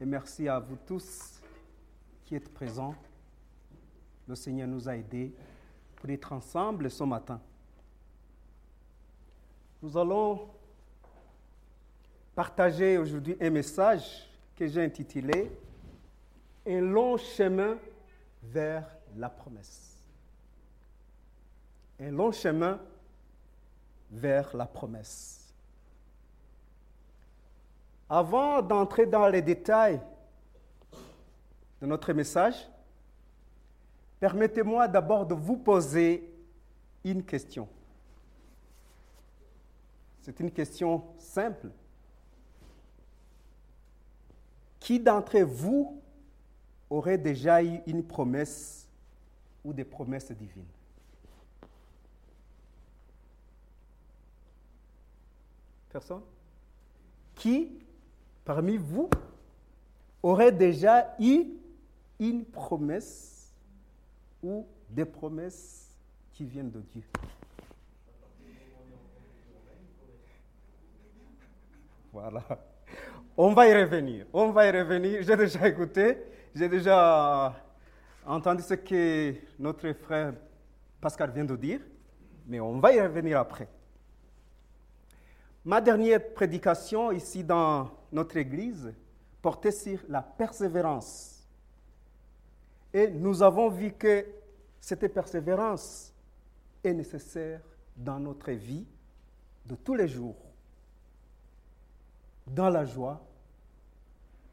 [0.00, 1.40] Et merci à vous tous
[2.24, 2.94] qui êtes présents.
[4.28, 5.34] Le Seigneur nous a aidés
[5.96, 7.40] pour être ensemble ce matin.
[9.82, 10.48] Nous allons
[12.34, 15.50] partager aujourd'hui un message que j'ai intitulé
[16.64, 17.76] Un long chemin
[18.42, 19.96] vers la promesse.
[21.98, 22.78] Un long chemin
[24.12, 25.47] vers la promesse.
[28.10, 30.00] Avant d'entrer dans les détails
[31.80, 32.54] de notre message,
[34.18, 36.32] permettez-moi d'abord de vous poser
[37.04, 37.68] une question.
[40.22, 41.70] C'est une question simple.
[44.80, 46.00] Qui d'entre vous
[46.88, 48.88] aurait déjà eu une promesse
[49.64, 50.64] ou des promesses divines?
[55.90, 56.22] Personne?
[57.34, 57.78] Qui,
[58.48, 59.10] parmi vous,
[60.22, 61.48] aurait déjà eu
[62.18, 63.54] une promesse
[64.42, 65.94] ou des promesses
[66.32, 67.02] qui viennent de Dieu?
[72.10, 72.42] Voilà.
[73.36, 74.24] On va y revenir.
[74.32, 75.22] On va y revenir.
[75.22, 76.16] J'ai déjà écouté.
[76.54, 77.54] J'ai déjà
[78.24, 80.32] entendu ce que notre frère
[81.02, 81.80] Pascal vient de dire.
[82.46, 83.68] Mais on va y revenir après.
[85.66, 88.92] Ma dernière prédication ici dans notre église
[89.42, 91.46] portait sur la persévérance.
[92.92, 94.26] Et nous avons vu que
[94.80, 96.12] cette persévérance
[96.82, 97.60] est nécessaire
[97.96, 98.86] dans notre vie
[99.66, 100.36] de tous les jours,
[102.46, 103.20] dans la joie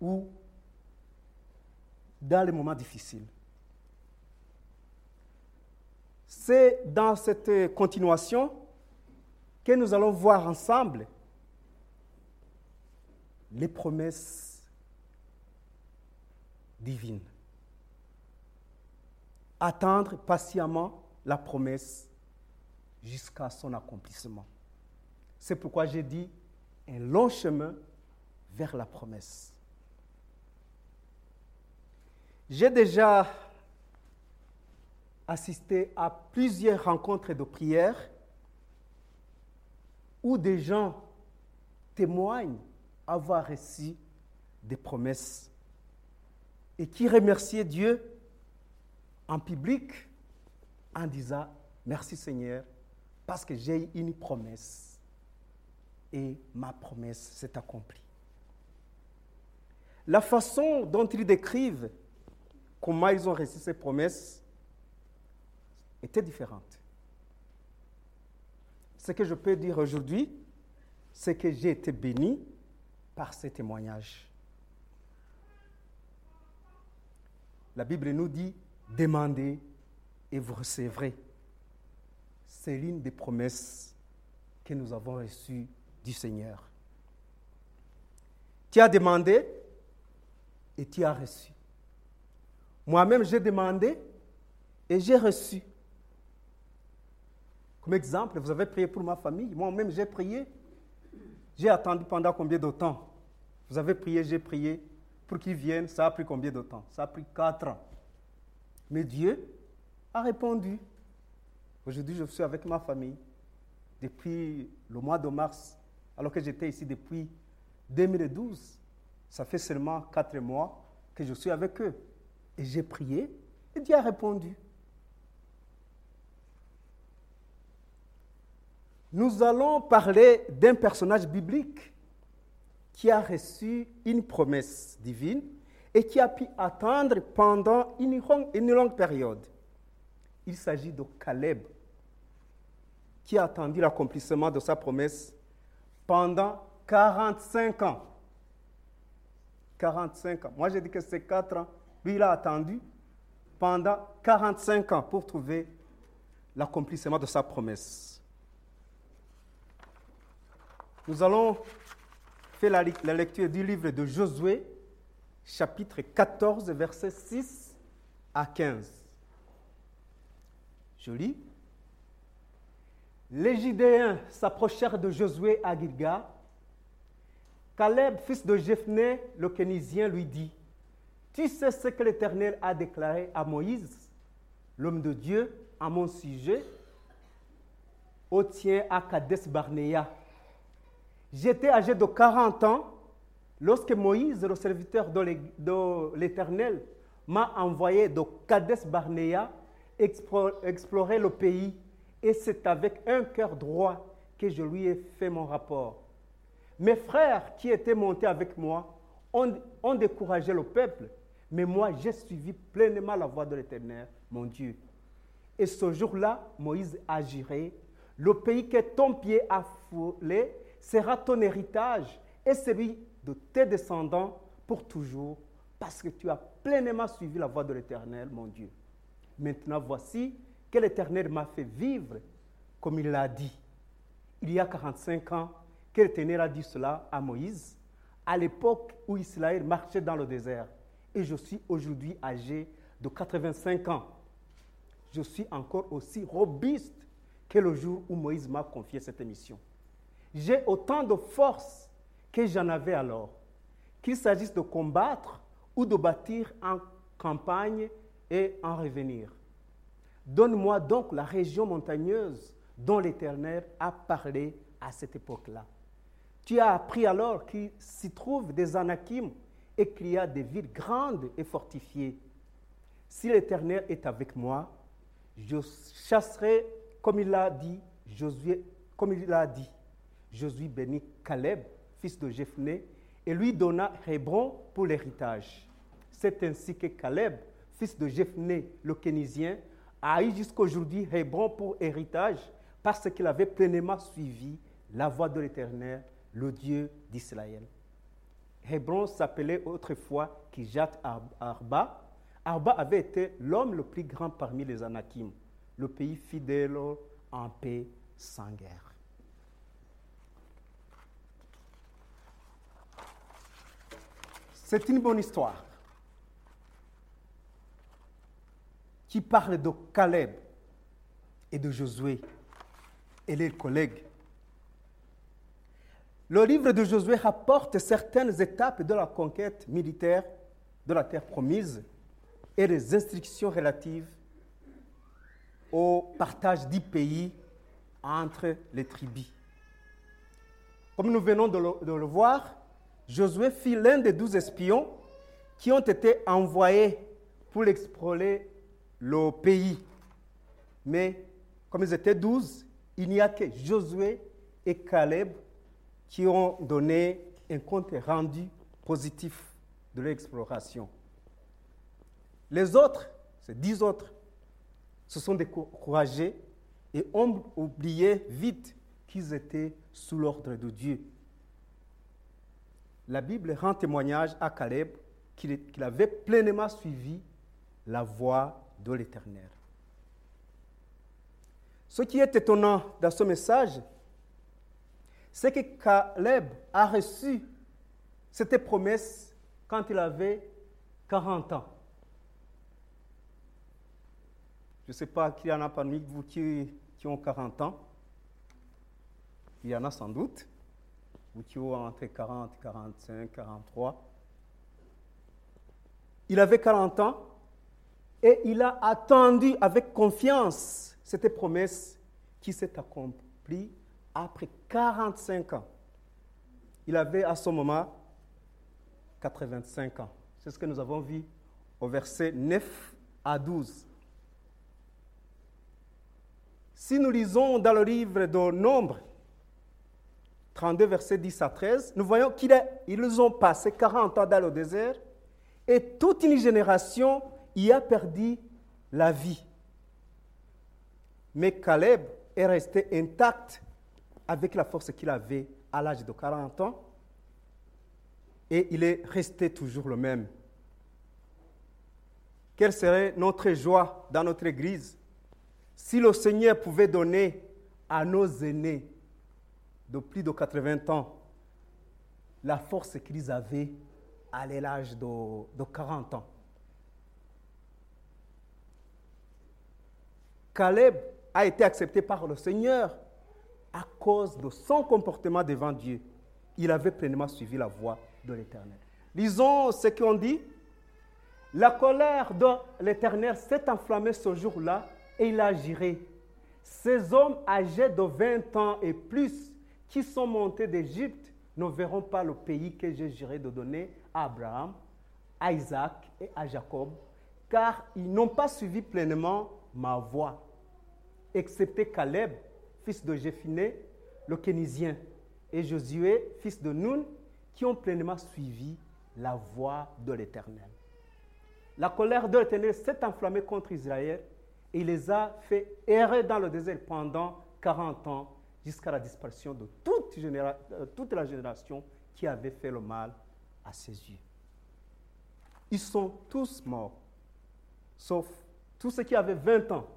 [0.01, 0.27] ou
[2.21, 3.25] dans les moments difficiles.
[6.27, 8.51] C'est dans cette continuation
[9.63, 11.07] que nous allons voir ensemble
[13.55, 14.61] les promesses
[16.79, 17.21] divines.
[19.59, 22.07] Attendre patiemment la promesse
[23.03, 24.45] jusqu'à son accomplissement.
[25.39, 26.29] C'est pourquoi j'ai dit
[26.87, 27.73] un long chemin
[28.53, 29.53] vers la promesse.
[32.49, 33.27] J'ai déjà
[35.27, 37.97] assisté à plusieurs rencontres de prière
[40.21, 41.01] où des gens
[41.95, 42.57] témoignent
[43.07, 43.95] avoir reçu
[44.63, 45.51] des promesses
[46.77, 48.01] et qui remerciaient Dieu
[49.27, 49.91] en public
[50.95, 51.47] en disant
[51.85, 52.63] Merci Seigneur,
[53.27, 54.99] parce que j'ai une promesse
[56.11, 58.01] et ma promesse s'est accomplie.
[60.07, 61.89] La façon dont ils décrivent
[62.81, 64.41] comment ils ont reçu ces promesses
[66.01, 66.79] était différente.
[68.97, 70.29] Ce que je peux dire aujourd'hui,
[71.13, 72.39] c'est que j'ai été béni
[73.15, 74.27] par ces témoignages.
[77.75, 78.53] La Bible nous dit,
[78.97, 79.59] demandez
[80.31, 81.15] et vous recevrez.
[82.45, 83.93] C'est l'une des promesses
[84.63, 85.67] que nous avons reçues
[86.03, 86.63] du Seigneur.
[88.71, 89.45] Tu as demandé
[90.77, 91.51] et tu as reçu.
[92.85, 93.97] Moi-même, j'ai demandé
[94.89, 95.61] et j'ai reçu.
[97.81, 99.53] Comme exemple, vous avez prié pour ma famille.
[99.53, 100.45] Moi-même, j'ai prié.
[101.57, 103.09] J'ai attendu pendant combien de temps?
[103.69, 104.81] Vous avez prié, j'ai prié.
[105.27, 106.83] Pour qu'ils viennent, ça a pris combien de temps?
[106.91, 107.79] Ça a pris quatre ans.
[108.89, 109.47] Mais Dieu
[110.13, 110.77] a répondu.
[111.85, 113.15] Aujourd'hui, je suis avec ma famille
[114.01, 115.77] depuis le mois de mars,
[116.17, 117.27] alors que j'étais ici depuis
[117.89, 118.79] 2012.
[119.29, 120.83] Ça fait seulement quatre mois
[121.15, 121.95] que je suis avec eux.
[122.57, 123.29] Et j'ai prié
[123.75, 124.55] et Dieu a répondu.
[129.15, 131.93] Nous allons parler d'un personnage biblique
[132.91, 135.41] qui a reçu une promesse divine
[135.93, 138.19] et qui a pu attendre pendant une
[138.73, 139.47] longue, période.
[140.45, 141.63] Il s'agit de Caleb,
[143.23, 145.33] qui a attendu l'accomplissement de sa promesse
[146.05, 148.03] pendant 45 ans.
[149.77, 150.53] 45 ans.
[150.57, 151.67] Moi, j'ai dit que c'est 4 ans.
[152.03, 152.81] Lui, il a attendu
[153.57, 155.69] pendant 45 ans pour trouver
[156.53, 158.14] l'accomplissement de sa promesse.
[161.07, 161.55] Nous allons
[162.53, 164.65] faire la, lecture du livre de Josué,
[165.43, 167.75] chapitre 14, versets 6
[168.33, 168.91] à 15.
[170.97, 171.37] Je lis.
[173.29, 176.23] Les Judéens s'approchèrent de Josué à Gilgal.
[177.77, 180.49] Caleb, fils de Jephné, le Kénisien, lui dit
[181.33, 184.09] Tu sais ce que l'Éternel a déclaré à Moïse,
[184.77, 186.63] l'homme de Dieu, à mon sujet
[188.31, 190.09] Au tien à Kades Barnea.
[191.35, 192.95] J'étais âgé de 40 ans
[193.61, 195.37] Lorsque Moïse, le serviteur de
[196.15, 196.81] l'Éternel,
[197.25, 199.49] m'a envoyé de Kadesh Barnea
[199.97, 201.73] explorer le pays,
[202.21, 204.05] et c'est avec un cœur droit
[204.37, 206.03] que je lui ai fait mon rapport.
[206.77, 208.93] Mes frères qui étaient montés avec moi
[209.31, 211.05] ont, ont découragé le peuple,
[211.49, 214.75] mais moi j'ai suivi pleinement la voie de l'Éternel, mon Dieu.
[215.57, 217.71] Et ce jour-là, Moïse agirait.
[218.17, 220.53] Le pays que ton pied a foulé
[220.85, 225.39] sera ton héritage et celui de tes descendants pour toujours,
[225.79, 228.69] parce que tu as pleinement suivi la voie de l'Éternel, mon Dieu.
[229.39, 230.35] Maintenant, voici
[230.69, 232.17] que l'Éternel m'a fait vivre
[232.79, 233.59] comme il l'a dit.
[234.43, 235.51] Il y a 45 ans,
[235.91, 237.75] que l'Éternel a dit cela à Moïse,
[238.23, 240.67] à l'époque où Israël marchait dans le désert.
[241.15, 242.69] Et je suis aujourd'hui âgé
[243.01, 244.05] de 85 ans.
[245.11, 247.07] Je suis encore aussi robuste
[247.49, 249.57] que le jour où Moïse m'a confié cette mission.
[250.35, 251.89] J'ai autant de force
[252.29, 253.29] que j'en avais alors,
[254.01, 255.41] qu'il s'agisse de combattre
[255.73, 256.79] ou de bâtir en
[257.17, 257.89] campagne
[258.29, 259.33] et en revenir.
[260.25, 265.65] Donne-moi donc la région montagneuse dont l'Éternel a parlé à cette époque-là.
[266.45, 269.31] Tu as appris alors qu'il s'y trouve des Anakim
[269.77, 272.19] et qu'il y a des villes grandes et fortifiées.
[273.07, 274.69] Si l'Éternel est avec moi,
[275.37, 276.67] je chasserai,
[277.01, 278.61] comme il l'a dit, Josué,
[278.97, 279.69] comme il l'a dit.
[280.35, 281.63] Josué bénit Caleb,
[282.01, 282.83] fils de Jephné,
[283.25, 285.67] et lui donna Hébron pour l'héritage.
[286.11, 287.37] C'est ainsi que Caleb,
[287.73, 289.57] fils de Jephné, le Kénisien,
[290.01, 292.39] a eu jusqu'aujourd'hui Hébron pour héritage
[292.83, 294.59] parce qu'il avait pleinement suivi
[294.93, 296.03] la voie de l'Éternel,
[296.33, 297.63] le Dieu d'Israël.
[298.69, 300.91] Hébron s'appelait autrefois Kijat
[301.39, 302.01] Arba.
[302.43, 305.31] Arba avait été l'homme le plus grand parmi les Anakim,
[305.77, 306.77] le pays fidèle
[307.31, 307.87] en paix
[308.17, 308.94] sans guerre.
[314.65, 315.63] C'est une bonne histoire
[319.07, 320.31] qui parle de Caleb
[321.51, 322.19] et de Josué
[323.27, 324.01] et les collègues.
[326.29, 330.23] Le livre de Josué rapporte certaines étapes de la conquête militaire
[330.87, 331.83] de la terre promise
[332.57, 334.07] et les instructions relatives
[335.71, 337.31] au partage du pays
[338.01, 339.31] entre les tribus.
[340.97, 342.64] Comme nous venons de le, de le voir,
[343.07, 344.87] Josué fit l'un des douze espions
[345.57, 346.97] qui ont été envoyés
[347.51, 348.49] pour explorer
[348.99, 349.79] le pays.
[350.85, 351.25] Mais
[351.69, 352.65] comme ils étaient douze,
[352.97, 354.21] il n'y a que Josué
[354.65, 355.33] et Caleb
[356.09, 358.47] qui ont donné un compte rendu
[358.83, 359.53] positif
[359.93, 360.87] de l'exploration.
[362.49, 363.09] Les autres,
[363.41, 364.11] ces dix autres,
[365.07, 366.35] se sont découragés
[366.93, 368.75] et ont oublié vite
[369.07, 370.99] qu'ils étaient sous l'ordre de Dieu
[373.07, 374.89] la Bible rend témoignage à Caleb
[375.35, 377.21] qu'il avait pleinement suivi
[377.85, 379.49] la voie de l'Éternel.
[381.89, 383.81] Ce qui est étonnant dans ce message,
[385.31, 387.43] c'est que Caleb a reçu
[388.31, 389.33] cette promesse
[389.67, 390.47] quand il avait
[391.07, 391.65] 40 ans.
[394.85, 397.79] Je ne sais pas qu'il y en a parmi vous qui, qui ont 40 ans.
[399.63, 400.47] Il y en a sans doute
[401.35, 404.03] ou qui entre 40, 45, 43.
[406.29, 407.17] Il avait 40 ans
[408.23, 411.99] et il a attendu avec confiance cette promesse
[412.41, 413.71] qui s'est accomplie
[414.13, 415.67] après 45 ans.
[416.87, 417.93] Il avait à ce moment
[419.21, 420.09] 85 ans.
[420.39, 421.23] C'est ce que nous avons vu
[421.79, 423.85] au verset 9 à 12.
[426.73, 428.99] Si nous lisons dans le livre de Nombre,
[430.55, 434.95] 32, versets 10 à 13, nous voyons qu'ils ont passé 40 ans dans le désert
[435.67, 437.21] et toute une génération
[437.55, 438.37] y a perdu
[438.91, 439.45] la vie.
[441.35, 442.01] Mais Caleb
[442.35, 443.61] est resté intact
[444.25, 446.81] avec la force qu'il avait à l'âge de 40 ans
[448.49, 450.25] et il est resté toujours le même.
[452.55, 454.97] Quelle serait notre joie dans notre Église
[455.75, 457.43] si le Seigneur pouvait donner
[457.89, 458.94] à nos aînés
[459.89, 461.15] de plus de 80 ans
[462.43, 463.69] la force qu'ils avaient
[464.31, 466.25] à l'âge de, 40 ans.
[470.53, 470.95] Caleb
[471.33, 472.95] a été accepté par le Seigneur
[473.73, 475.99] à cause de son comportement devant Dieu.
[476.57, 478.77] Il avait pleinement suivi la voie de l'Éternel.
[479.13, 480.39] Lisons ce qu'on dit.
[481.53, 482.47] La colère de
[482.81, 484.87] l'Éternel s'est enflammée ce jour-là
[485.17, 486.05] et il a giré.
[486.61, 489.51] Ces hommes âgés de 20 ans et plus
[489.89, 494.25] qui sont montés d'Égypte ne verront pas le pays que j'ai juré de donner à
[494.25, 494.73] Abraham,
[495.39, 496.89] à Isaac et à Jacob,
[497.49, 500.41] car ils n'ont pas suivi pleinement ma voie,
[501.33, 502.31] excepté Caleb,
[502.83, 503.75] fils de Jéphiné,
[504.27, 504.95] le Kénisien,
[505.51, 507.05] et Josué, fils de Nun,
[507.53, 508.77] qui ont pleinement suivi
[509.17, 510.69] la voie de l'Éternel.
[511.77, 514.21] La colère de l'Éternel s'est enflammée contre Israël
[514.73, 518.34] et les a fait errer dans le désert pendant 40 ans
[518.65, 523.13] jusqu'à la disparition de toute, euh, toute la génération qui avait fait le mal
[523.63, 524.19] à ses yeux.
[525.69, 526.99] Ils sont tous morts,
[527.97, 528.27] sauf
[528.79, 529.87] tous ceux qui avaient 20 ans.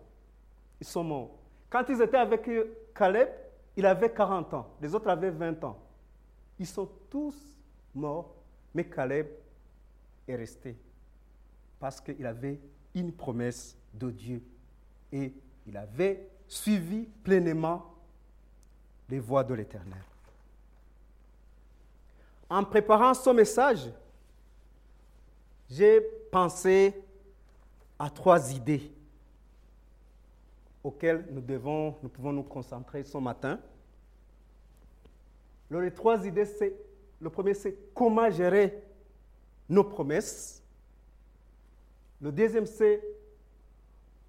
[0.80, 1.38] Ils sont morts.
[1.70, 2.48] Quand ils étaient avec
[2.94, 3.28] Caleb,
[3.76, 5.78] il avait 40 ans, les autres avaient 20 ans.
[6.58, 7.36] Ils sont tous
[7.94, 8.34] morts,
[8.74, 9.28] mais Caleb
[10.26, 10.76] est resté
[11.78, 12.60] parce qu'il avait
[12.94, 14.42] une promesse de Dieu
[15.12, 15.32] et
[15.66, 17.97] il avait suivi pleinement
[19.08, 20.02] les voies de l'Éternel.
[22.50, 23.90] En préparant ce message,
[25.70, 26.00] j'ai
[26.30, 26.94] pensé
[27.98, 28.90] à trois idées
[30.82, 33.58] auxquelles nous, devons, nous pouvons nous concentrer ce matin.
[35.70, 36.74] les trois idées, c'est
[37.20, 38.82] le premier, c'est comment gérer
[39.68, 40.62] nos promesses.
[42.20, 43.02] Le deuxième, c'est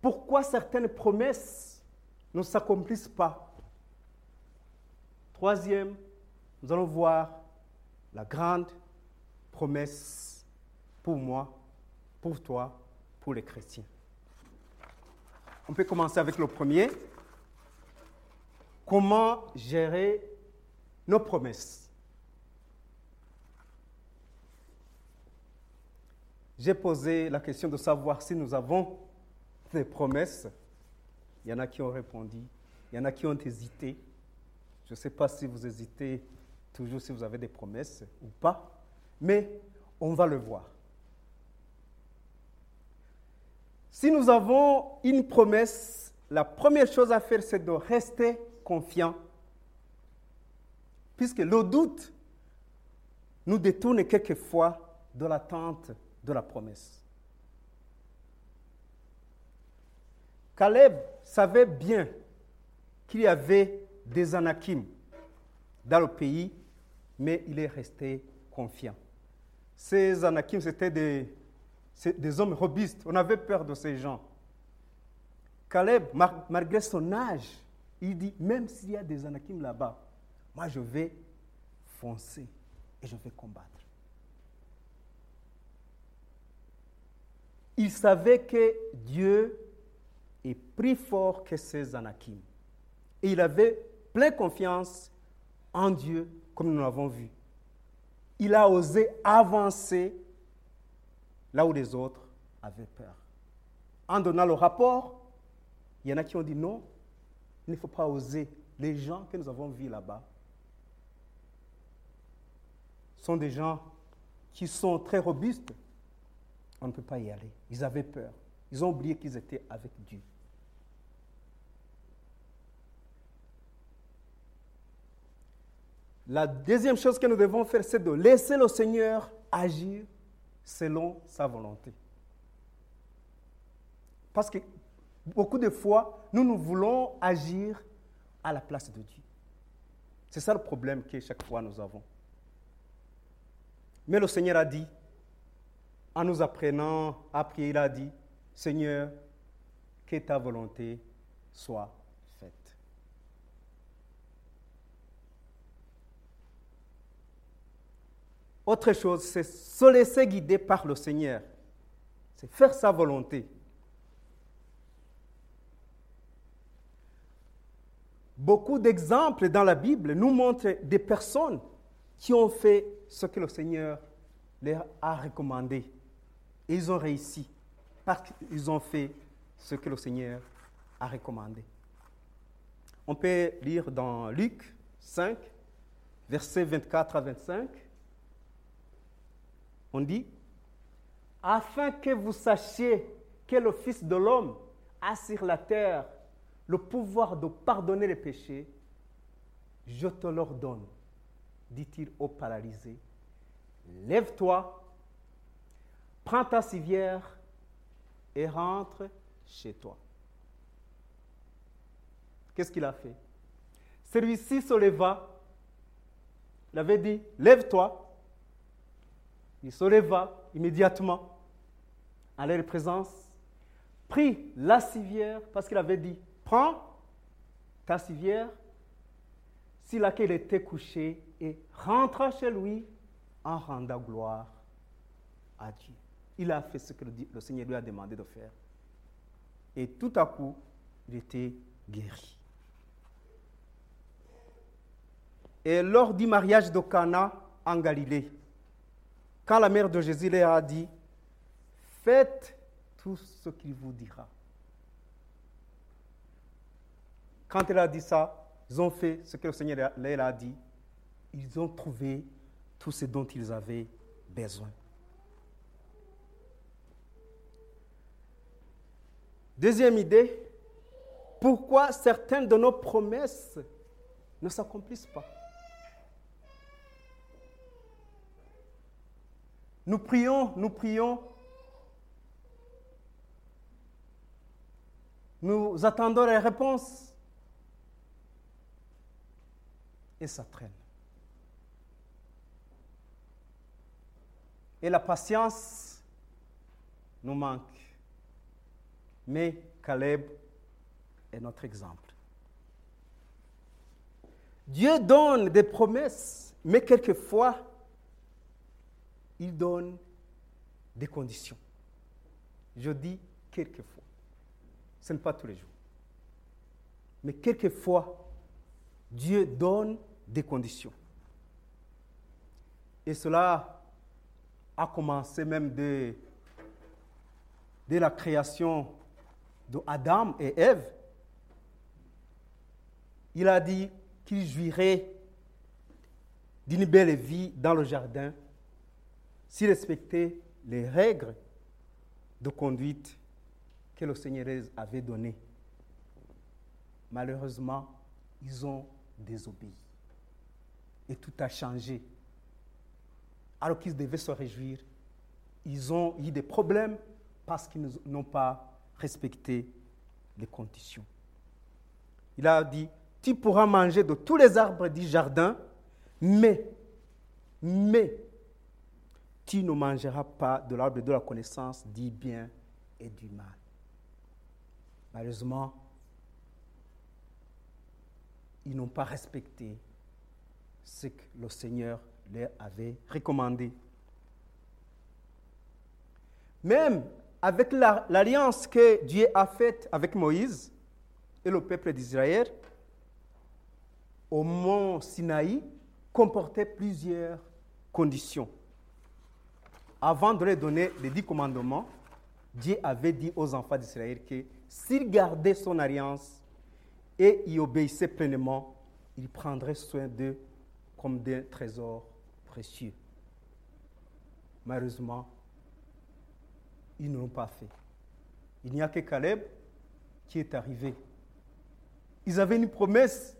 [0.01, 1.81] pourquoi certaines promesses
[2.33, 3.48] ne s'accomplissent pas.
[5.39, 5.95] Troisième,
[6.61, 7.29] nous allons voir
[8.13, 8.69] la grande
[9.53, 10.45] promesse
[11.01, 11.57] pour moi,
[12.19, 12.77] pour toi,
[13.21, 13.85] pour les chrétiens.
[15.69, 16.89] On peut commencer avec le premier.
[18.85, 20.29] Comment gérer
[21.07, 21.89] nos promesses?
[26.57, 28.99] J'ai posé la question de savoir si nous avons
[29.71, 30.49] des promesses.
[31.45, 32.43] Il y en a qui ont répondu,
[32.91, 33.95] il y en a qui ont hésité.
[34.89, 36.19] Je ne sais pas si vous hésitez
[36.73, 38.71] toujours si vous avez des promesses ou pas,
[39.21, 39.47] mais
[40.01, 40.67] on va le voir.
[43.91, 49.13] Si nous avons une promesse, la première chose à faire, c'est de rester confiant,
[51.15, 52.11] puisque le doute
[53.45, 55.91] nous détourne quelquefois de l'attente
[56.23, 56.99] de la promesse.
[60.55, 62.07] Caleb savait bien
[63.07, 64.85] qu'il y avait des anakim
[65.85, 66.51] dans le pays,
[67.17, 68.95] mais il est resté confiant.
[69.75, 73.01] Ces anakim, c'était des, hommes robustes.
[73.05, 74.21] On avait peur de ces gens.
[75.69, 76.05] Caleb,
[76.49, 77.47] malgré son âge,
[78.01, 79.97] il dit, même s'il y a des anakim là-bas,
[80.55, 81.13] moi je vais
[81.85, 82.47] foncer
[83.01, 83.79] et je vais combattre.
[87.79, 89.57] il savait que Dieu
[90.43, 92.37] est plus fort que ces anakim.
[93.23, 93.81] Il avait
[94.19, 95.09] pleine confiance
[95.73, 97.29] en Dieu, comme nous l'avons vu.
[98.37, 100.13] Il a osé avancer
[101.53, 102.19] là où les autres
[102.61, 103.15] avaient peur.
[104.09, 105.21] En donnant le rapport,
[106.03, 106.81] il y en a qui ont dit non,
[107.65, 108.49] il ne faut pas oser.
[108.77, 110.21] Les gens que nous avons vus là-bas
[113.21, 113.81] sont des gens
[114.51, 115.73] qui sont très robustes,
[116.81, 117.51] on ne peut pas y aller.
[117.69, 118.31] Ils avaient peur.
[118.71, 120.19] Ils ont oublié qu'ils étaient avec Dieu.
[126.29, 130.05] La deuxième chose que nous devons faire, c'est de laisser le Seigneur agir
[130.63, 131.91] selon sa volonté.
[134.31, 134.59] Parce que
[135.25, 137.81] beaucoup de fois, nous, nous voulons agir
[138.43, 139.23] à la place de Dieu.
[140.29, 142.03] C'est ça le problème que chaque fois nous avons.
[144.07, 144.85] Mais le Seigneur a dit,
[146.13, 148.09] en nous apprenant à prier, il a dit,
[148.53, 149.09] Seigneur,
[150.05, 150.99] que ta volonté
[151.51, 151.91] soit
[152.39, 152.53] faite.
[158.69, 161.41] Autre chose, c'est se laisser guider par le Seigneur.
[162.35, 163.43] C'est faire sa volonté.
[168.37, 171.59] Beaucoup d'exemples dans la Bible nous montrent des personnes
[172.19, 173.97] qui ont fait ce que le Seigneur
[174.61, 175.83] leur a recommandé.
[176.67, 177.49] Et ils ont réussi
[178.05, 179.11] parce qu'ils ont fait
[179.57, 180.41] ce que le Seigneur
[180.99, 181.63] a recommandé.
[183.07, 185.39] On peut lire dans Luc 5,
[186.29, 187.88] versets 24 à 25.
[189.91, 190.25] On dit,
[191.41, 193.05] afin que vous sachiez
[193.47, 194.55] que le Fils de l'homme
[195.01, 196.05] a sur la terre
[196.67, 198.67] le pouvoir de pardonner les péchés,
[199.87, 200.85] je te l'ordonne,
[201.71, 202.97] dit-il au paralysé,
[204.05, 204.83] lève-toi,
[206.23, 207.37] prends ta civière
[208.35, 209.09] et rentre
[209.45, 209.97] chez toi.
[212.53, 213.15] Qu'est-ce qu'il a fait?
[214.05, 215.27] Celui-ci se leva,
[216.73, 218.05] Il avait dit, lève-toi.
[219.63, 221.37] Il se leva immédiatement
[222.37, 223.09] à leur présence,
[224.07, 226.81] prit la civière, parce qu'il avait dit, prends
[227.85, 228.49] ta civière,
[229.85, 232.85] sur laquelle était couché, et rentra chez lui
[233.43, 234.47] en rendant gloire
[235.57, 235.93] à Dieu.
[236.37, 238.51] Il a fait ce que le Seigneur lui a demandé de faire.
[239.75, 240.55] Et tout à coup,
[241.07, 241.53] il était
[241.89, 242.37] guéri.
[245.65, 247.33] Et lors du mariage de Cana
[247.65, 248.31] en Galilée,
[249.49, 250.87] quand la mère de Jésus leur a dit,
[252.03, 252.55] faites
[252.97, 254.27] tout ce qu'il vous dira.
[257.47, 260.53] Quand elle a dit ça, ils ont fait ce que le Seigneur leur a dit.
[261.33, 262.23] Ils ont trouvé
[262.77, 263.87] tout ce dont ils avaient
[264.29, 264.69] besoin.
[269.57, 270.47] Deuxième idée,
[271.41, 273.57] pourquoi certaines de nos promesses
[274.43, 275.38] ne s'accomplissent pas?
[279.89, 281.19] Nous prions, nous prions.
[285.41, 287.11] Nous attendons les réponses.
[290.21, 290.69] Et ça traîne.
[294.79, 296.03] Et la patience
[297.23, 297.63] nous manque.
[299.25, 300.21] Mais Caleb
[301.31, 302.13] est notre exemple.
[304.67, 307.57] Dieu donne des promesses, mais quelquefois,
[309.39, 309.97] il donne
[310.95, 311.57] des conditions.
[312.75, 313.19] Je dis
[313.51, 314.03] quelquefois.
[315.01, 315.69] Ce n'est pas tous les jours.
[317.23, 318.29] Mais quelquefois,
[319.11, 320.91] Dieu donne des conditions.
[323.05, 323.81] Et cela
[324.77, 326.15] a commencé même dès,
[327.89, 328.87] la création
[329.67, 330.89] de Adam et Ève.
[333.35, 333.89] Il a dit
[334.25, 335.11] qu'il jouirait
[336.67, 338.31] d'une belle vie dans le jardin
[339.49, 341.35] s'ils respectaient les règles
[342.39, 343.17] de conduite
[343.95, 344.45] que le Seigneur
[344.77, 345.35] avait données.
[347.11, 347.89] Malheureusement,
[348.41, 348.85] ils ont
[349.17, 349.73] désobéi.
[351.09, 352.01] Et tout a changé.
[353.59, 354.79] Alors qu'ils devaient se réjouir,
[355.65, 356.97] ils ont eu des problèmes
[357.45, 359.67] parce qu'ils n'ont pas respecté
[360.37, 361.03] les conditions.
[362.37, 362.87] Il a dit,
[363.21, 365.57] tu pourras manger de tous les arbres du jardin,
[366.21, 366.63] mais,
[367.61, 368.15] mais,
[369.49, 372.47] tu ne mangeras pas de l'arbre de la connaissance du bien
[372.99, 373.47] et du mal.
[375.11, 375.73] Malheureusement,
[378.63, 379.75] ils n'ont pas respecté
[380.85, 381.99] ce que le Seigneur
[382.31, 383.73] leur avait recommandé.
[386.63, 387.03] Même
[387.41, 390.71] avec l'alliance que Dieu a faite avec Moïse
[391.43, 392.45] et le peuple d'Israël,
[394.29, 395.63] au mont Sinaï
[396.13, 397.39] comportait plusieurs
[397.91, 398.47] conditions
[400.01, 401.87] avant de leur donner les dix commandements,
[402.53, 406.41] Dieu avait dit aux enfants d'Israël que s'ils gardaient son alliance
[407.17, 408.75] et y obéissaient pleinement,
[409.17, 410.39] il prendrait soin d'eux
[410.97, 412.05] comme d'un trésor
[412.45, 412.93] précieux.
[414.65, 415.29] Malheureusement,
[416.99, 417.67] ils ne l'ont pas fait.
[418.63, 419.41] Il n'y a que Caleb
[420.27, 420.93] qui est arrivé.
[422.25, 423.35] Ils avaient une promesse.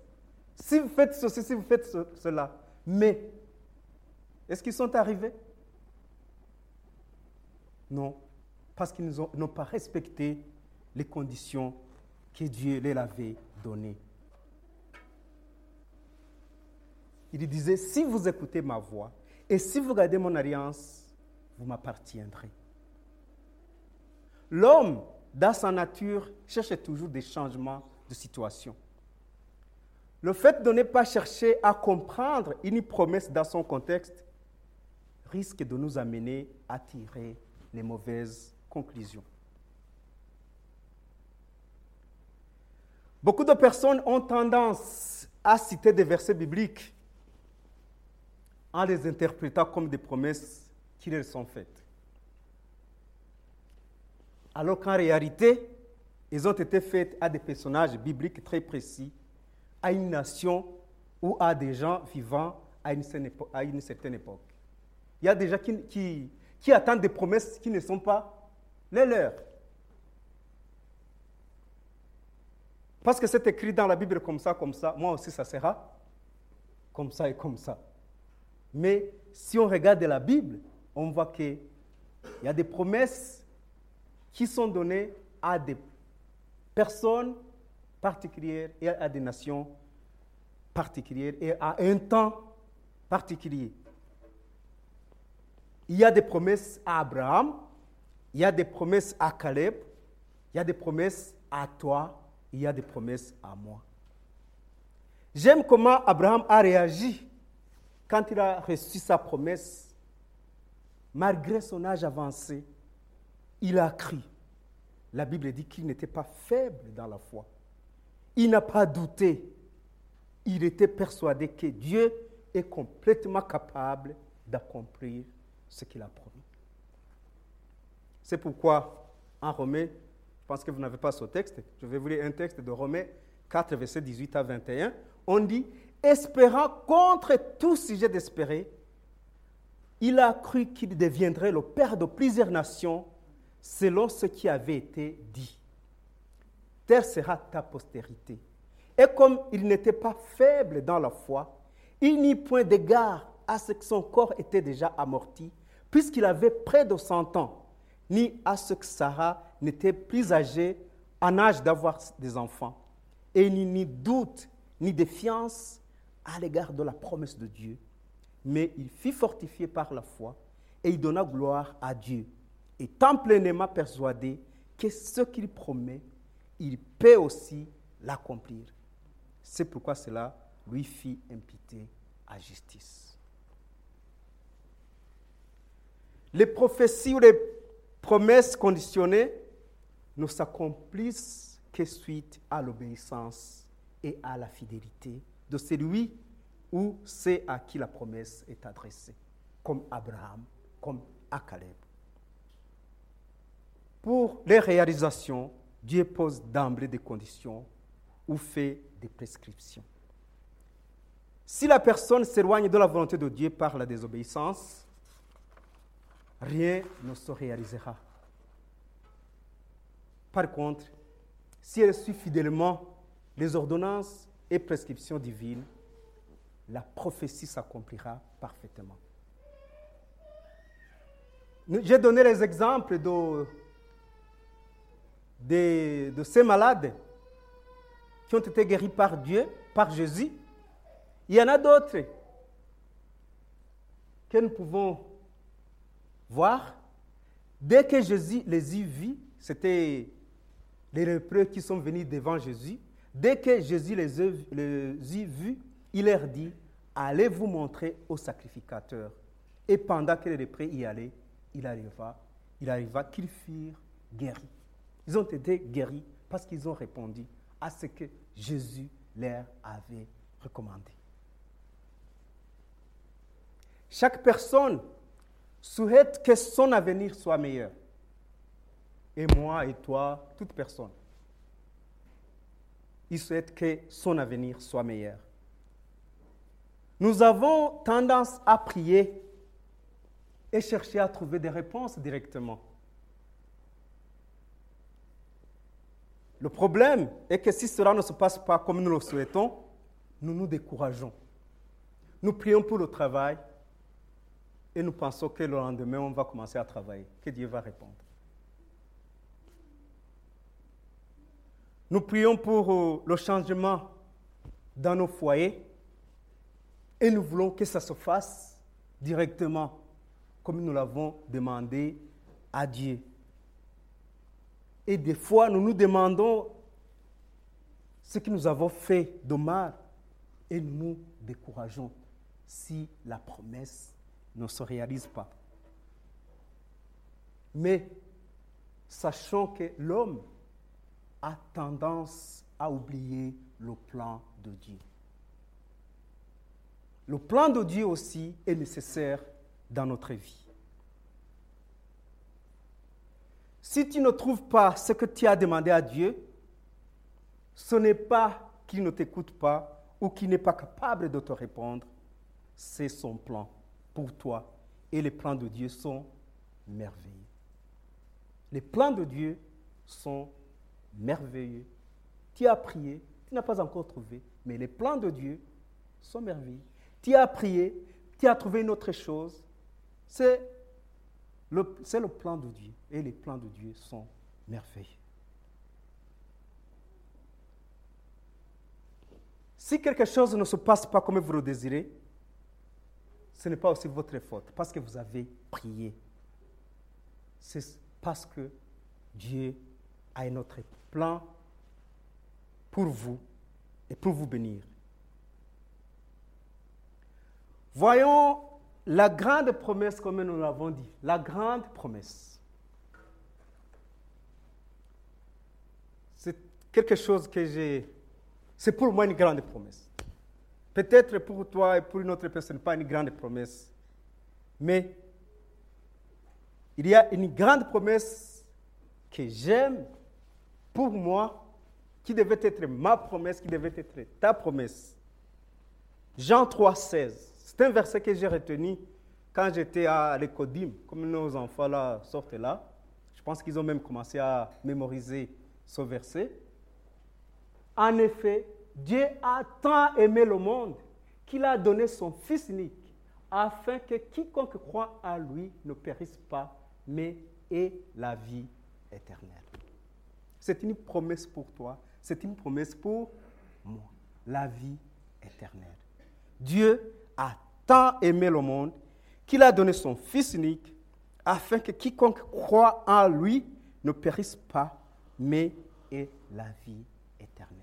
[0.56, 2.58] Si vous faites ceci, si vous faites cela.
[2.86, 3.30] Mais,
[4.48, 5.34] est-ce qu'ils sont arrivés?
[7.89, 8.15] Non,
[8.75, 10.38] parce qu'ils n'ont pas respecté
[10.95, 11.73] les conditions
[12.34, 13.97] que Dieu leur avait données.
[17.32, 19.12] Il disait, si vous écoutez ma voix
[19.49, 21.06] et si vous gardez mon alliance,
[21.58, 22.49] vous m'appartiendrez.
[24.49, 25.02] L'homme,
[25.34, 28.75] dans sa nature, cherche toujours des changements de situation.
[30.21, 34.23] Le fait de ne pas chercher à comprendre une promesse dans son contexte
[35.28, 37.38] risque de nous amener à tirer
[37.73, 39.23] les mauvaises conclusions.
[43.21, 46.93] Beaucoup de personnes ont tendance à citer des versets bibliques
[48.71, 51.84] en les interprétant comme des promesses qui leur sont faites.
[54.53, 55.69] Alors qu'en réalité,
[56.32, 59.12] ils ont été faites à des personnages bibliques très précis,
[59.82, 60.65] à une nation
[61.21, 64.41] ou à des gens vivant à une, certaine époque.
[65.21, 65.58] Il y a des gens
[65.89, 66.29] qui
[66.67, 68.36] attendent des promesses qui ne sont pas
[68.91, 69.34] les leurs.
[73.04, 75.95] Parce que c'est écrit dans la Bible comme ça, comme ça, moi aussi ça sera
[76.93, 77.80] comme ça et comme ça.
[78.74, 80.60] Mais si on regarde la Bible,
[80.93, 81.60] on voit qu'il
[82.43, 83.45] y a des promesses
[84.34, 85.78] qui sont données à des
[86.76, 87.36] personnes
[88.02, 89.67] particulières et à des nations
[90.74, 92.41] particulières et à un temps
[93.08, 93.72] particulier.
[95.89, 97.56] Il y a des promesses à Abraham,
[98.32, 99.73] il y a des promesses à Caleb,
[100.54, 102.21] il y a des promesses à toi,
[102.54, 103.82] il y a des promesses à moi.
[105.34, 107.28] J'aime comment Abraham a réagi
[108.08, 109.88] quand il a reçu sa promesse.
[111.12, 112.63] Malgré son âge avancé,
[113.60, 114.19] il a cru.
[115.12, 117.47] La Bible dit qu'il n'était pas faible dans la foi.
[118.36, 119.43] Il n'a pas douté.
[120.45, 122.13] Il était persuadé que Dieu
[122.54, 125.25] est complètement capable d'accomplir
[125.69, 126.43] ce qu'il a promis.
[128.21, 132.08] C'est pourquoi, en Romains, je pense que vous n'avez pas ce texte, je vais vous
[132.08, 133.05] lire un texte de Romains
[133.49, 134.93] 4, versets 18 à 21.
[135.27, 135.65] On dit
[136.01, 138.69] Espérant contre tout sujet d'espérer,
[140.01, 143.05] il a cru qu'il deviendrait le père de plusieurs nations
[143.62, 145.60] selon ce qui avait été dit.
[146.86, 148.39] Terre sera ta postérité.
[148.97, 151.60] Et comme il n'était pas faible dans la foi,
[152.01, 155.51] il n'y point d'égard à ce que son corps était déjà amorti,
[155.91, 157.65] puisqu'il avait près de 100 ans,
[158.10, 160.78] ni à ce que Sarah n'était plus âgée
[161.21, 162.78] en âge d'avoir des enfants,
[163.36, 164.49] et ni, ni doute,
[164.80, 165.82] ni défiance
[166.25, 167.78] à l'égard de la promesse de Dieu.
[168.45, 170.36] Mais il fut fortifié par la foi,
[170.84, 172.25] et il donna gloire à Dieu,
[172.80, 174.39] étant pleinement persuadé
[174.78, 176.02] que ce qu'il promet,
[176.58, 177.67] il peut aussi
[178.02, 178.65] l'accomplir.
[179.41, 181.88] C'est pourquoi cela lui fit imputer
[182.28, 183.09] à justice.
[186.33, 187.33] Les prophéties ou les
[188.01, 189.31] promesses conditionnées
[190.17, 193.65] ne s'accomplissent que suite à l'obéissance
[194.03, 196.11] et à la fidélité de celui
[196.71, 199.15] ou c'est à qui la promesse est adressée,
[199.63, 200.43] comme Abraham,
[200.79, 201.73] comme à Caleb.
[204.01, 207.65] Pour les réalisations, Dieu pose d'emblée des conditions
[208.27, 209.83] ou fait des prescriptions.
[211.45, 214.87] Si la personne s'éloigne de la volonté de Dieu par la désobéissance,
[216.41, 217.95] rien ne se réalisera.
[220.32, 220.86] Par contre,
[221.62, 222.82] si elle suit fidèlement
[223.38, 225.63] les ordonnances et prescriptions divines,
[226.69, 228.95] la prophétie s'accomplira parfaitement.
[231.84, 233.45] J'ai donné les exemples de,
[236.23, 236.93] ces malades
[238.28, 240.32] qui ont été guéris par Dieu, par Jésus.
[241.28, 242.06] Il y en a d'autres
[244.30, 244.99] que nous pouvons
[246.29, 246.75] voir.
[247.59, 250.09] Dès que Jésus les eut vus, c'était
[250.93, 252.79] les lépreux qui sont venus devant Jésus.
[253.13, 255.57] Dès que Jésus les, eut vus,
[255.91, 256.53] il leur dit,
[256.95, 259.11] allez vous montrer au sacrificateur.
[259.67, 261.11] Et pendant que les lépreux y allaient,
[261.53, 262.17] il arriva,
[262.61, 263.79] il arriva qu'ils furent
[264.13, 264.47] guéris.
[265.07, 267.25] Ils ont été guéris parce qu'ils ont répondu
[267.59, 268.87] à ce que Jésus
[269.17, 270.07] leur avait
[270.41, 270.91] recommandé.
[273.89, 274.79] Chaque personne
[275.62, 277.72] souhaite que son avenir soit meilleur.
[279.15, 280.91] Et moi et toi, toute personne.
[283.10, 285.17] Il souhaite que son avenir soit meilleur.
[287.00, 289.22] Nous avons tendance à prier
[290.52, 292.60] et chercher à trouver des réponses directement.
[296.39, 299.54] Le problème est que si cela ne se passe pas comme nous le souhaitons,
[300.22, 301.12] nous nous décourageons.
[302.22, 303.38] Nous prions pour le travail
[304.75, 307.91] et nous pensons que le lendemain, on va commencer à travailler, que Dieu va répondre.
[311.89, 313.89] Nous prions pour euh, le changement
[314.75, 315.65] dans nos foyers
[316.99, 318.60] et nous voulons que ça se fasse
[319.01, 319.79] directement,
[320.43, 321.97] comme nous l'avons demandé
[322.53, 322.99] à Dieu.
[324.86, 326.47] Et des fois, nous nous demandons
[328.03, 329.73] ce que nous avons fait de mal
[330.49, 331.91] et nous nous décourageons
[332.45, 333.93] si la promesse
[334.35, 335.29] ne se réalise pas.
[337.53, 337.89] Mais
[338.87, 340.21] sachant que l'homme
[341.21, 344.79] a tendance à oublier le plan de Dieu.
[347.07, 349.23] Le plan de Dieu aussi est nécessaire
[349.69, 350.45] dans notre vie.
[353.61, 356.17] Si tu ne trouves pas ce que tu as demandé à Dieu,
[357.55, 361.85] ce n'est pas qu'il ne t'écoute pas ou qu'il n'est pas capable de te répondre,
[362.55, 363.49] c'est son plan
[363.93, 364.52] pour toi.
[364.91, 366.06] Et les plans de Dieu sont
[366.67, 367.10] merveilleux.
[368.52, 369.38] Les plans de Dieu
[369.86, 370.30] sont
[370.93, 371.65] merveilleux.
[372.34, 375.39] Tu as prié, tu n'as pas encore trouvé, mais les plans de Dieu
[376.02, 376.63] sont merveilleux.
[377.02, 377.73] Tu as prié,
[378.17, 379.43] tu as trouvé une autre chose.
[380.08, 380.41] C'est
[381.49, 381.63] le,
[382.08, 382.73] plan de Dieu.
[382.91, 384.08] Et les plans de Dieu sont
[384.47, 384.88] merveilleux.
[389.58, 391.91] Si quelque chose ne se passe pas comme vous le désirez,
[393.39, 395.95] ce n'est pas aussi votre faute, parce que vous avez prié.
[397.39, 398.52] C'est parce que
[399.15, 399.56] Dieu
[400.13, 400.58] a un autre
[400.91, 401.25] plan
[402.69, 403.17] pour vous
[403.89, 404.62] et pour vous bénir.
[407.73, 408.41] Voyons
[408.86, 412.41] la grande promesse, comme nous l'avons dit, la grande promesse.
[416.17, 416.36] C'est
[416.73, 417.89] quelque chose que j'ai...
[418.58, 419.89] C'est pour moi une grande promesse.
[420.73, 423.71] Peut-être pour toi et pour une autre personne, pas une grande promesse.
[424.60, 424.95] Mais
[426.77, 428.45] il y a une grande promesse
[429.12, 429.86] que j'aime
[430.73, 431.45] pour moi,
[432.03, 434.95] qui devait être ma promesse, qui devait être ta promesse.
[436.17, 437.34] Jean 3, 16.
[437.38, 438.77] C'est un verset que j'ai retenu
[439.34, 442.63] quand j'étais à l'écodim, comme nos enfants là sortent là.
[443.15, 445.29] Je pense qu'ils ont même commencé à mémoriser
[445.65, 446.32] ce verset.
[447.75, 448.45] En effet,
[448.83, 450.75] Dieu a tant aimé le monde
[451.25, 452.73] qu'il a donné son Fils unique,
[453.31, 457.15] afin que quiconque croit à lui ne périsse pas, mais
[457.51, 458.47] ait la vie
[458.91, 459.29] éternelle.
[460.39, 463.11] C'est une promesse pour toi, c'est une promesse pour
[463.63, 463.83] moi,
[464.25, 464.77] la vie
[465.21, 465.67] éternelle.
[466.39, 467.35] Dieu a
[467.67, 468.71] tant aimé le monde
[469.27, 470.73] qu'il a donné son Fils unique,
[471.23, 473.45] afin que quiconque croit en lui
[473.83, 474.75] ne périsse pas,
[475.19, 475.51] mais
[475.91, 476.83] ait la vie
[477.19, 477.59] éternelle.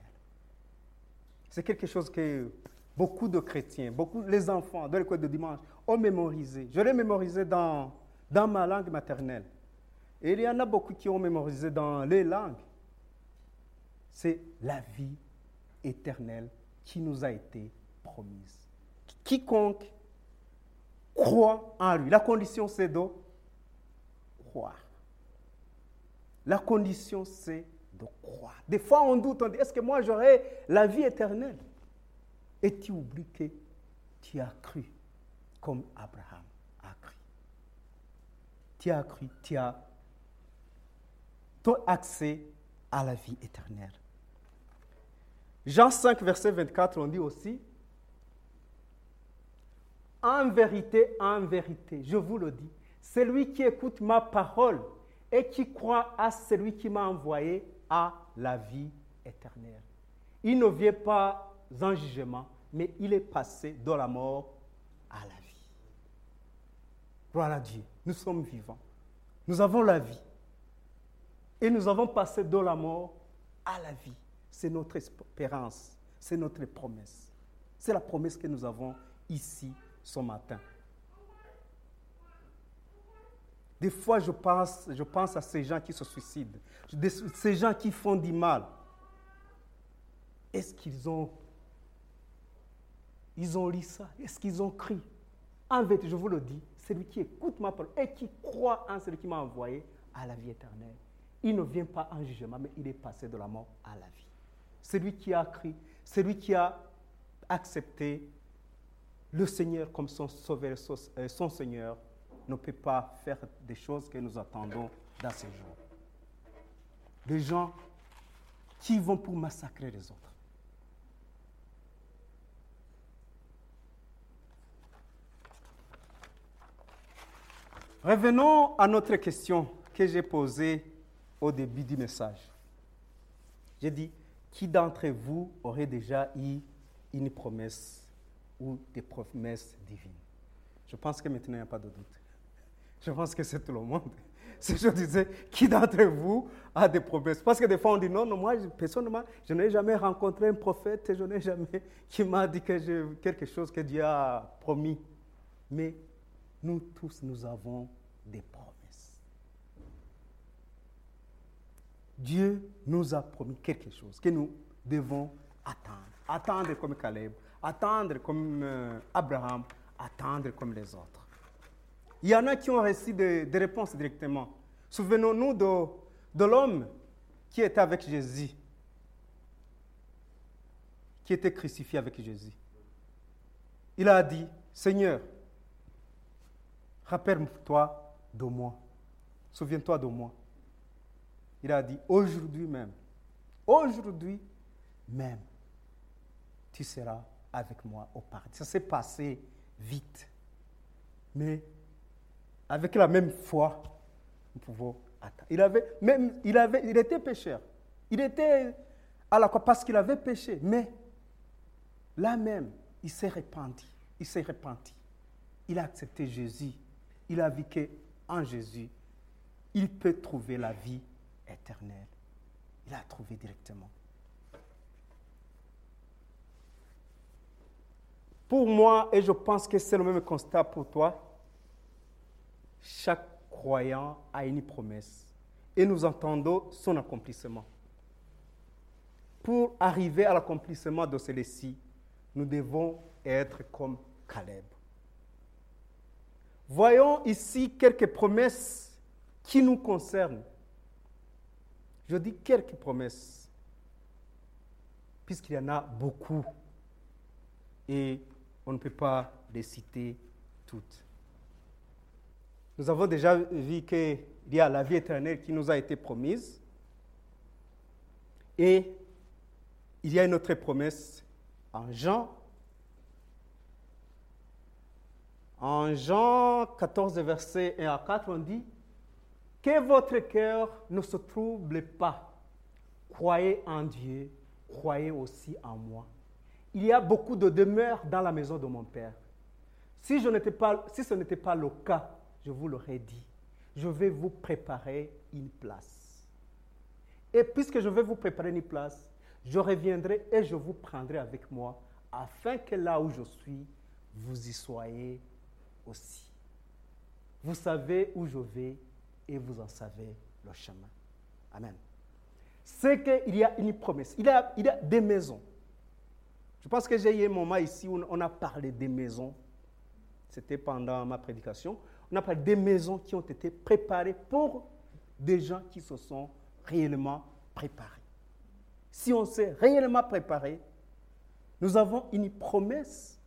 [1.57, 2.53] C'est quelque chose que
[2.95, 6.69] beaucoup de chrétiens, beaucoup les enfants de l'école de dimanche ont mémorisé.
[6.71, 7.95] Je l'ai mémorisé dans,
[8.31, 9.47] dans ma langue maternelle.
[10.21, 12.61] Et il y en a beaucoup qui ont mémorisé dans les langues.
[14.13, 15.17] C'est la vie
[15.83, 16.51] éternelle
[16.85, 17.71] qui nous a été
[18.03, 18.69] promise.
[19.25, 19.91] Quiconque
[21.15, 23.01] croit en lui, la condition c'est de
[24.51, 24.77] croire.
[26.45, 27.65] La condition c'est
[27.99, 28.63] de croire.
[28.69, 31.59] Des fois, on doute, on dit, est-ce que moi j'aurai la vie éternelle?
[32.63, 33.45] Et tu oublies que
[34.21, 34.85] tu as cru
[35.61, 36.43] comme Abraham
[36.83, 37.17] a cru?
[38.79, 39.83] Tu as cru, tu as
[41.87, 42.41] accès
[42.91, 43.93] à la vie éternelle.
[45.65, 47.61] Jean 5, verset 24, on dit aussi,
[50.23, 54.81] en vérité, en vérité, je vous le dis, celui qui écoute ma parole
[55.33, 58.91] et qui croit à celui qui m'a envoyé à la vie
[59.25, 59.83] éternelle.
[60.43, 64.53] Il ne vient pas en jugement, mais il est passé de la mort
[65.11, 65.71] à la vie.
[67.33, 67.83] Gloire à Dieu.
[68.05, 68.79] Nous sommes vivants.
[69.47, 70.21] Nous avons la vie.
[71.61, 73.15] Et nous avons passé de la mort
[73.65, 74.15] à la vie.
[74.51, 75.97] C'est notre espérance.
[76.19, 77.33] C'est notre promesse.
[77.79, 78.95] C'est la promesse que nous avons
[79.29, 79.73] ici
[80.03, 80.59] ce matin.
[83.81, 86.59] Des fois, je pense, à ces gens qui se suicident,
[87.35, 88.65] ces gens qui font du mal.
[90.53, 91.31] Est-ce qu'ils ont,
[93.37, 94.09] ils ont lu ça?
[94.19, 95.03] Est-ce qu'ils ont crié
[95.69, 98.99] En fait, je vous le dis, celui qui écoute ma parole et qui croit en
[98.99, 99.85] celui qui m'a envoyé
[100.15, 100.95] à la vie éternelle,
[101.43, 104.07] il ne vient pas en jugement, mais il est passé de la mort à la
[104.07, 104.27] vie.
[104.83, 106.81] Celui qui a crié, celui qui a
[107.49, 108.27] accepté
[109.33, 111.99] le Seigneur comme son sauveur, son Seigneur,
[112.49, 114.91] ne peut pas faire des choses que nous attendons
[115.23, 115.77] dans ces jours.
[117.27, 117.73] Des gens
[118.81, 120.33] qui vont pour massacrer les autres.
[128.05, 130.85] Revenons à notre question que j'ai posée
[131.41, 132.39] au début du message.
[133.83, 134.13] J'ai dit,
[134.53, 136.61] qui d'entre vous aurait déjà eu
[137.13, 138.07] une promesse
[138.61, 140.13] ou des promesses divines?
[140.87, 142.21] Je pense que maintenant il n'y a pas de doute.
[143.01, 144.11] Je pense que c'est tout le monde.
[144.59, 148.09] Si je disais, qui d'entre vous a des promesses Parce que des fois on dit,
[148.09, 152.47] non, non, moi, personnellement, je n'ai jamais rencontré un prophète, je n'ai jamais qui m'a
[152.47, 154.99] dit que j'ai quelque chose que Dieu a promis.
[155.71, 155.95] Mais
[156.63, 157.89] nous tous, nous avons
[158.25, 159.21] des promesses.
[162.17, 164.51] Dieu nous a promis quelque chose que nous
[164.85, 165.31] devons
[165.65, 166.01] attendre.
[166.29, 167.33] Attendre comme Caleb,
[167.63, 169.65] attendre comme euh, Abraham,
[169.99, 171.26] attendre comme les autres.
[172.27, 174.49] Il y en a qui ont reçu des, réponses directement.
[174.91, 175.87] Souvenons-nous de,
[176.35, 176.89] de l'homme
[177.49, 178.51] qui était avec Jésus,
[181.25, 182.51] qui était crucifié avec Jésus.
[183.97, 185.21] Il a dit, Seigneur,
[187.05, 188.77] rappelle-toi de moi,
[189.53, 190.35] souviens-toi de moi.
[191.63, 192.91] Il a dit, aujourd'hui même,
[193.65, 194.41] aujourd'hui
[195.09, 195.39] même,
[196.73, 198.59] tu seras avec moi au paradis.
[198.59, 199.41] Ça s'est passé
[199.79, 200.29] vite.
[201.33, 201.63] Mais
[202.69, 203.83] avec la même foi,
[204.55, 205.47] nous pouvons attendre.
[205.51, 207.61] Il, avait, même, il, avait, il était pécheur.
[208.11, 208.75] Il était
[209.31, 210.59] à la croix parce qu'il avait péché.
[210.63, 210.89] Mais
[212.17, 212.71] là même,
[213.03, 213.87] il s'est repenti.
[214.19, 214.95] Il s'est repenti.
[215.69, 216.73] il a accepté Jésus,
[217.29, 217.91] il a vécu
[218.29, 218.89] en Jésus,
[219.75, 221.03] il peut trouver la vie
[221.47, 222.07] éternelle.
[222.87, 223.91] Il a trouvé directement.
[228.49, 231.26] Pour moi, et je pense que c'est le même constat pour toi,
[232.87, 235.27] chaque croyant a une promesse
[235.77, 237.65] et nous entendons son accomplissement.
[239.43, 241.77] Pour arriver à l'accomplissement de celui-ci,
[242.35, 244.65] nous devons être comme Caleb.
[246.69, 248.93] Voyons ici quelques promesses
[249.43, 250.43] qui nous concernent.
[252.09, 253.49] Je dis quelques promesses,
[255.25, 256.45] puisqu'il y en a beaucoup.
[257.89, 258.21] Et
[258.65, 260.17] on ne peut pas les citer
[260.67, 261.06] toutes.
[262.79, 264.19] Nous avons déjà vu qu'il
[264.51, 266.61] y a la vie éternelle qui nous a été promise.
[268.59, 268.97] Et
[270.03, 271.25] il y a une autre promesse
[271.73, 272.31] en Jean.
[275.59, 278.63] En Jean 14, verset 1 à 4, on dit
[279.63, 282.33] Que votre cœur ne se trouble pas.
[283.11, 284.31] Croyez en Dieu,
[284.69, 286.07] croyez aussi en moi
[286.77, 289.15] il y a beaucoup de demeures dans la maison de mon Père.
[290.03, 292.11] Si, si ce n'était pas le cas,
[292.47, 293.23] je vous l'aurais dit.
[293.75, 296.25] Je vais vous préparer une place.
[297.35, 299.05] Et puisque je vais vous préparer une place,
[299.45, 301.81] je reviendrai et je vous prendrai avec moi,
[302.13, 303.67] afin que là où je suis,
[304.15, 305.21] vous y soyez
[305.85, 306.25] aussi.
[307.43, 308.79] Vous savez où je vais
[309.29, 310.89] et vous en savez le chemin.
[311.53, 311.75] Amen.
[312.65, 314.15] C'est qu'il y a une promesse.
[314.19, 315.41] Il y a, il des maisons.
[316.61, 319.35] Je pense que j'ai eu un moment ici où on a parlé des maisons.
[320.37, 321.79] C'était pendant ma prédication.
[322.13, 324.67] On a parlé des maisons qui ont été préparées pour
[325.19, 326.29] des gens qui se sont
[326.65, 328.03] réellement préparés.
[328.91, 330.61] Si on s'est réellement préparé,
[331.59, 333.19] nous avons une promesse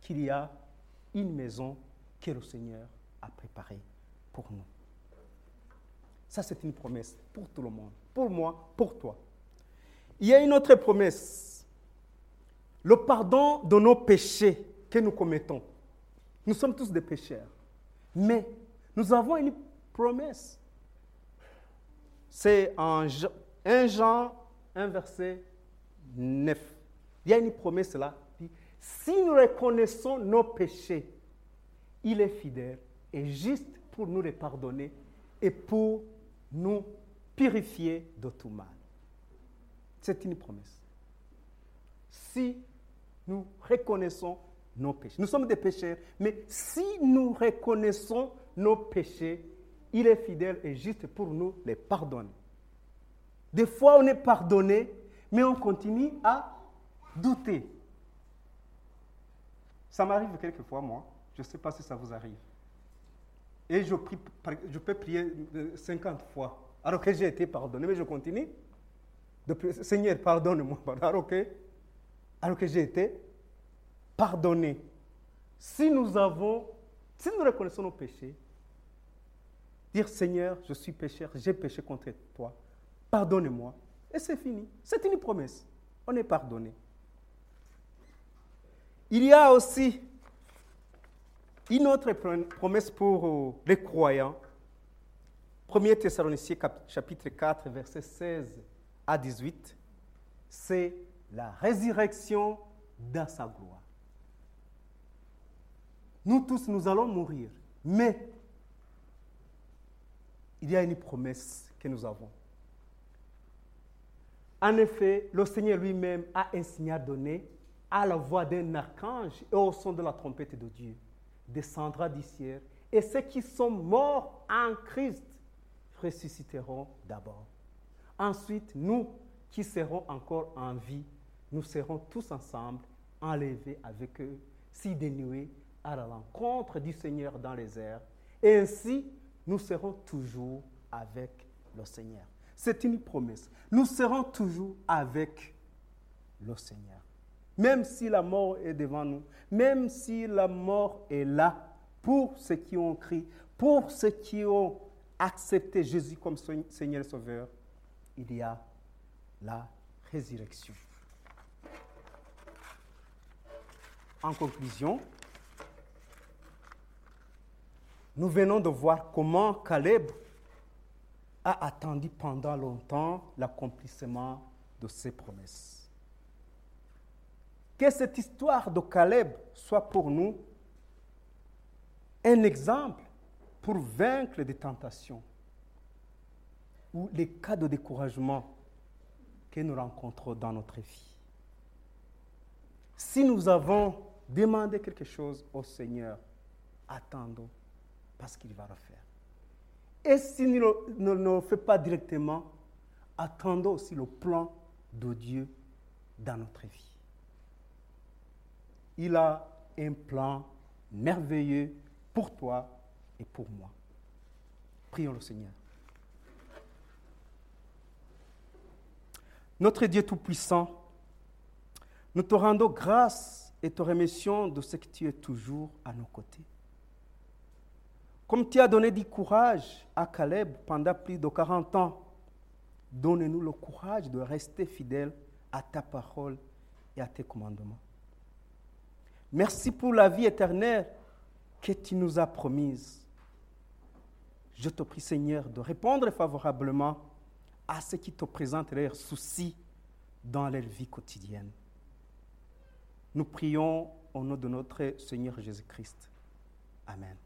[0.00, 0.50] qu'il y a
[1.14, 1.76] une maison
[2.20, 2.88] que le Seigneur
[3.22, 3.78] a préparée
[4.32, 4.64] pour nous.
[6.28, 9.16] Ça, c'est une promesse pour tout le monde, pour moi, pour toi.
[10.18, 11.64] Il y a une autre promesse
[12.82, 15.62] le pardon de nos péchés que nous commettons.
[16.46, 17.48] Nous sommes tous des pécheurs.
[18.14, 18.46] Mais
[18.94, 19.52] nous avons une
[19.92, 20.58] promesse.
[22.30, 23.06] C'est en
[23.64, 24.32] 1 Jean
[24.74, 25.42] 1 verset
[26.14, 26.58] 9.
[27.24, 28.14] Il y a une promesse là.
[28.78, 31.12] Si nous reconnaissons nos péchés,
[32.04, 32.78] il est fidèle
[33.12, 34.92] et juste pour nous les pardonner
[35.42, 36.02] et pour
[36.52, 36.84] nous
[37.34, 38.66] purifier de tout mal.
[40.00, 40.80] C'est une promesse.
[42.10, 42.56] Si
[43.26, 44.38] nous reconnaissons
[44.76, 45.16] nos péchés.
[45.18, 49.44] Nous sommes des pécheurs, mais si nous reconnaissons nos péchés,
[49.92, 52.30] il est fidèle et juste pour nous les pardonner.
[53.52, 54.90] Des fois, on est pardonné,
[55.32, 56.56] mais on continue à
[57.14, 57.66] douter.
[59.88, 61.06] Ça m'arrive quelquefois, moi.
[61.34, 62.36] Je ne sais pas si ça vous arrive.
[63.68, 64.18] Et je, prie,
[64.70, 65.32] je peux prier
[65.74, 68.48] 50 fois, alors que j'ai été pardonné, mais je continue.
[69.82, 70.78] Seigneur, pardonne-moi.
[71.00, 71.46] Alors que
[72.42, 73.12] alors que j'ai été
[74.16, 74.80] pardonné.
[75.58, 76.66] Si nous avons,
[77.18, 78.34] si nous reconnaissons nos péchés,
[79.92, 82.52] dire Seigneur, je suis pécheur, j'ai péché contre toi,
[83.10, 83.74] pardonne-moi,
[84.12, 84.66] et c'est fini.
[84.82, 85.66] C'est une promesse.
[86.06, 86.72] On est pardonné.
[89.10, 90.00] Il y a aussi
[91.70, 94.36] une autre promesse pour euh, les croyants.
[95.72, 98.46] 1 Thessaloniciens chapitre 4, verset 16
[99.06, 99.76] à 18,
[100.48, 100.94] c'est
[101.32, 102.58] la résurrection
[102.98, 103.82] dans sa gloire.
[106.26, 107.48] Nous tous, nous allons mourir,
[107.84, 108.28] mais
[110.60, 112.28] il y a une promesse que nous avons.
[114.60, 117.48] En effet, le Seigneur lui-même a un à donner
[117.88, 120.96] à la voix d'un archange et au son de la trompette de Dieu,
[121.46, 122.60] descendra du ciel,
[122.90, 125.22] et ceux qui sont morts en Christ
[126.02, 127.46] ressusciteront d'abord.
[128.18, 129.10] Ensuite, nous
[129.48, 131.04] qui serons encore en vie,
[131.52, 132.84] nous serons tous ensemble
[133.20, 134.40] enlevés avec eux,
[134.72, 135.48] si dénués
[135.86, 138.00] à la rencontre du Seigneur dans les airs.
[138.42, 139.06] Et ainsi,
[139.46, 142.24] nous serons toujours avec le Seigneur.
[142.56, 143.48] C'est une promesse.
[143.70, 145.54] Nous serons toujours avec
[146.40, 147.00] le Seigneur.
[147.56, 151.72] Même si la mort est devant nous, même si la mort est là,
[152.02, 153.26] pour ceux qui ont crié,
[153.56, 154.80] pour ceux qui ont
[155.18, 157.48] accepté Jésus comme Seigneur et Sauveur,
[158.16, 158.60] il y a
[159.40, 159.68] la
[160.10, 160.74] résurrection.
[164.22, 165.00] En conclusion,
[168.16, 170.10] nous venons de voir comment Caleb
[171.44, 174.42] a attendu pendant longtemps l'accomplissement
[174.80, 175.88] de ses promesses.
[177.78, 180.38] Que cette histoire de Caleb soit pour nous
[182.24, 183.02] un exemple
[183.60, 185.22] pour vaincre des tentations
[186.94, 188.54] ou les cas de découragement
[189.50, 191.12] que nous rencontrons dans notre vie.
[192.96, 193.94] Si nous avons
[194.28, 196.18] demandé quelque chose au Seigneur,
[196.88, 197.48] attendons
[198.18, 198.96] parce qu'il va le faire.
[200.04, 202.44] Et s'il ne le fait pas directement,
[203.18, 204.52] attendons aussi le plan
[204.92, 205.48] de Dieu
[206.18, 206.90] dans notre vie.
[208.98, 209.46] Il a
[209.78, 210.46] un plan
[210.92, 211.74] merveilleux
[212.14, 212.68] pour toi
[213.18, 213.68] et pour moi.
[214.90, 215.50] Prions le Seigneur.
[219.58, 220.70] Notre Dieu Tout-Puissant,
[222.14, 226.04] nous te rendons grâce et te remercions de ce que tu es toujours à nos
[226.04, 226.44] côtés.
[228.26, 232.02] Comme tu as donné du courage à Caleb pendant plus de 40 ans,
[232.90, 235.12] donne-nous le courage de rester fidèle
[235.52, 236.36] à ta parole
[236.96, 237.78] et à tes commandements.
[239.32, 240.88] Merci pour la vie éternelle
[241.60, 243.06] que tu nous as promise.
[244.54, 246.98] Je te prie, Seigneur, de répondre favorablement
[247.68, 249.54] à ceux qui te présentent leurs soucis
[250.24, 251.50] dans leur vie quotidienne.
[253.14, 256.10] Nous prions au nom de notre Seigneur Jésus-Christ.
[256.86, 257.16] Amen.